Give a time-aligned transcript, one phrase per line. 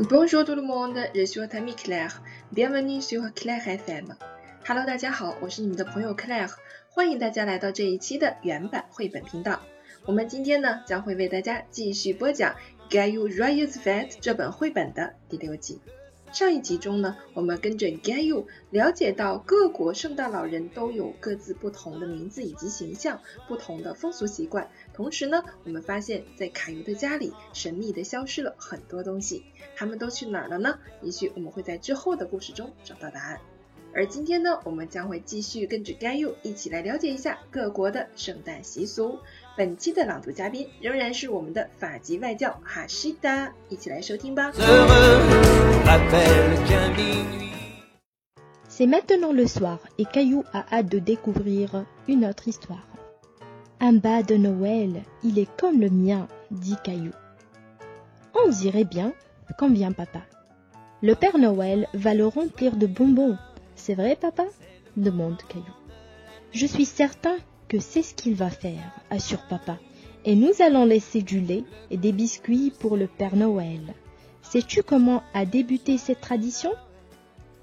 [0.00, 2.06] Bonjour tout le monde, je suis t a m i c l a
[2.54, 4.12] bienvenue sur Claire FM.
[4.64, 6.52] Hello，大家好，我是你们的朋友 Claire，
[6.88, 9.58] 欢迎大家来到这一期的原版绘本频道。
[10.06, 12.54] 我们今天呢，将会为大家继续播讲
[12.92, 15.80] 《Get You Right u s Fat》这本绘本的第六集。
[16.32, 23.18] 上一集中呢，我们跟着 Gayu 了解到各国圣诞老人都有各自不同的名字以及形象，
[23.48, 24.68] 不同的风俗习惯。
[24.92, 29.42] 同时呢，我们发现，在卡尤的家里，神秘的消失了很多东西，
[29.74, 30.78] 他们都去哪儿了呢？
[31.02, 33.40] 也许我们会在之后的故事中找到答案。
[33.96, 34.76] Et aujourd'hui, nous allons
[35.10, 40.68] continuer avec Caillou pour connaître les habitudes chrétiennes de tous les pays.
[40.82, 43.52] Le vendeur de cette édition est toujours notre député hachida.
[45.86, 47.22] Allons-y
[48.68, 52.86] C'est maintenant le soir et Caillou a hâte de découvrir une autre histoire.
[53.80, 57.12] Un bas de Noël, il est comme le mien, dit Caillou.
[58.34, 59.12] On dirait bien
[59.58, 60.20] qu'en vient papa.
[61.00, 63.38] Le père Noël va le remplir de bonbons.
[63.78, 64.44] C'est vrai, papa
[64.96, 65.64] demande Caillou.
[66.52, 67.36] Je suis certain
[67.68, 69.78] que c'est ce qu'il va faire, assure papa.
[70.24, 73.80] Et nous allons laisser du lait et des biscuits pour le Père Noël.
[74.42, 76.72] Sais-tu comment a débuté cette tradition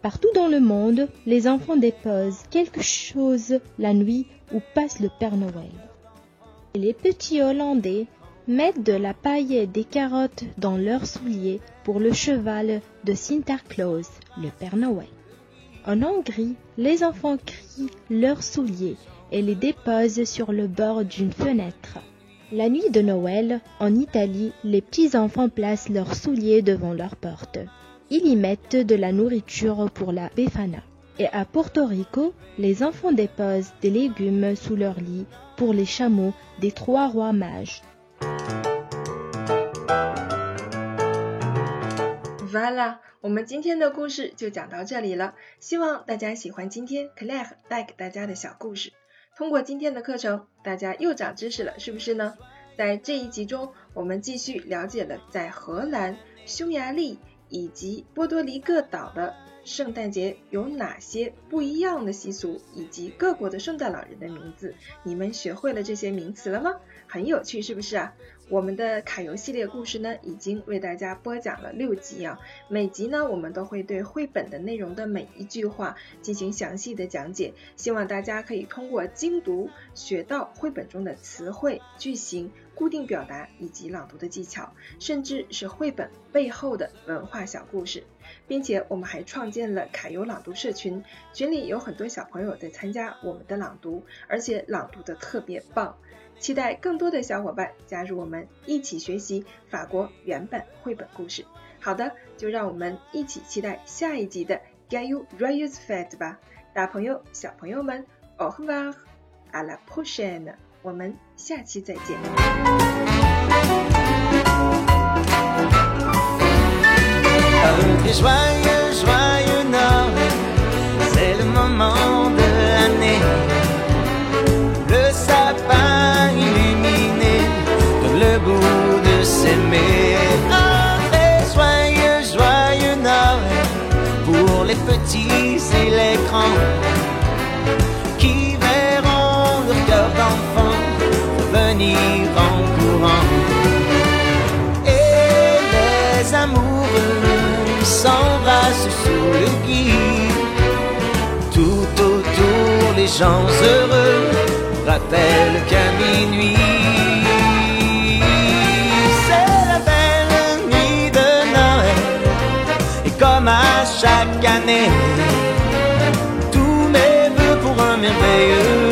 [0.02, 5.36] Partout dans le monde, les enfants déposent quelque chose la nuit où passe le Père
[5.36, 5.69] Noël.
[6.75, 8.08] les petits Hollandais
[8.47, 14.09] mettent de la paille et des carottes dans leurs souliers pour le cheval de Sinterklaas,
[14.38, 15.08] le Père Noël.
[15.88, 18.95] En Hongrie, les enfants crient leurs souliers
[19.31, 22.00] et les déposent sur le bord d'une fenêtre.
[22.52, 27.59] La nuit de Noël, en Italie, les petits-enfants placent leurs souliers devant leur porte.
[28.09, 30.80] Ils y mettent de la nourriture pour la befana.
[31.19, 36.33] Et à Porto Rico, les enfants déposent des légumes sous leur lit pour les chameaux
[36.61, 37.81] des trois rois mages.
[42.44, 48.94] Voilà, 我们今天的故事就讲到这里了，希望大家喜欢今天 Claire 带给大家的小故事。
[49.36, 52.36] 通过今天的课程，大家又长知识了，是不是呢？
[52.77, 57.17] 在这一集中，我们继续了解了在荷兰、匈牙利
[57.49, 59.33] 以及波多黎各岛的。
[59.65, 64.76] 圣诞节有哪些不一样的习俗，以及各国的圣诞老人的名字？
[65.02, 66.73] 你们学会了这些名词了吗？
[67.08, 68.14] 很有趣，是不是啊？
[68.48, 72.37] 我们的卡游系列故事呢，已经为大家播讲了六集啊。
[72.70, 82.52] 每集呢，我们都会对绘本的内容的每一句话进行详细的讲解，希望大家可以通过精读学到绘本中的词汇、句型。
[82.75, 84.69] 固定表达以及朗读的技巧，
[84.99, 88.03] 甚至是绘本背后的文化小故事，
[88.47, 91.03] 并且我们还创建了凯游朗读社群，
[91.33, 95.97] 群里有很多小朋友在参加我们的朗读，而且朗读的特别棒，
[96.37, 101.45] 期待更多的小伙伴加入我们一起学习法国原版绘本故事。
[101.80, 104.55] 好的，就让我们一起期待下一集的
[104.89, 106.37] 《g a o u r a u s f e t d 吧，
[106.73, 108.05] 大朋友小朋友们
[108.37, 110.55] ，Au revoir，à la prochaine。
[110.86, 111.14] Joyeux
[121.08, 123.20] c'est le moment de l'année.
[124.90, 127.42] Le sapin illuminé
[128.19, 130.18] le bout de s'aimer.
[130.52, 136.85] Oh, joyeux, joyeux Noël pour les petits et les grands.
[153.19, 154.27] gens heureux
[154.86, 156.57] rappellent qu'à minuit,
[159.25, 162.21] c'est la belle nuit de Noël.
[163.06, 164.89] Et comme à chaque année,
[166.51, 168.85] tous mes voeux pour un merveilleux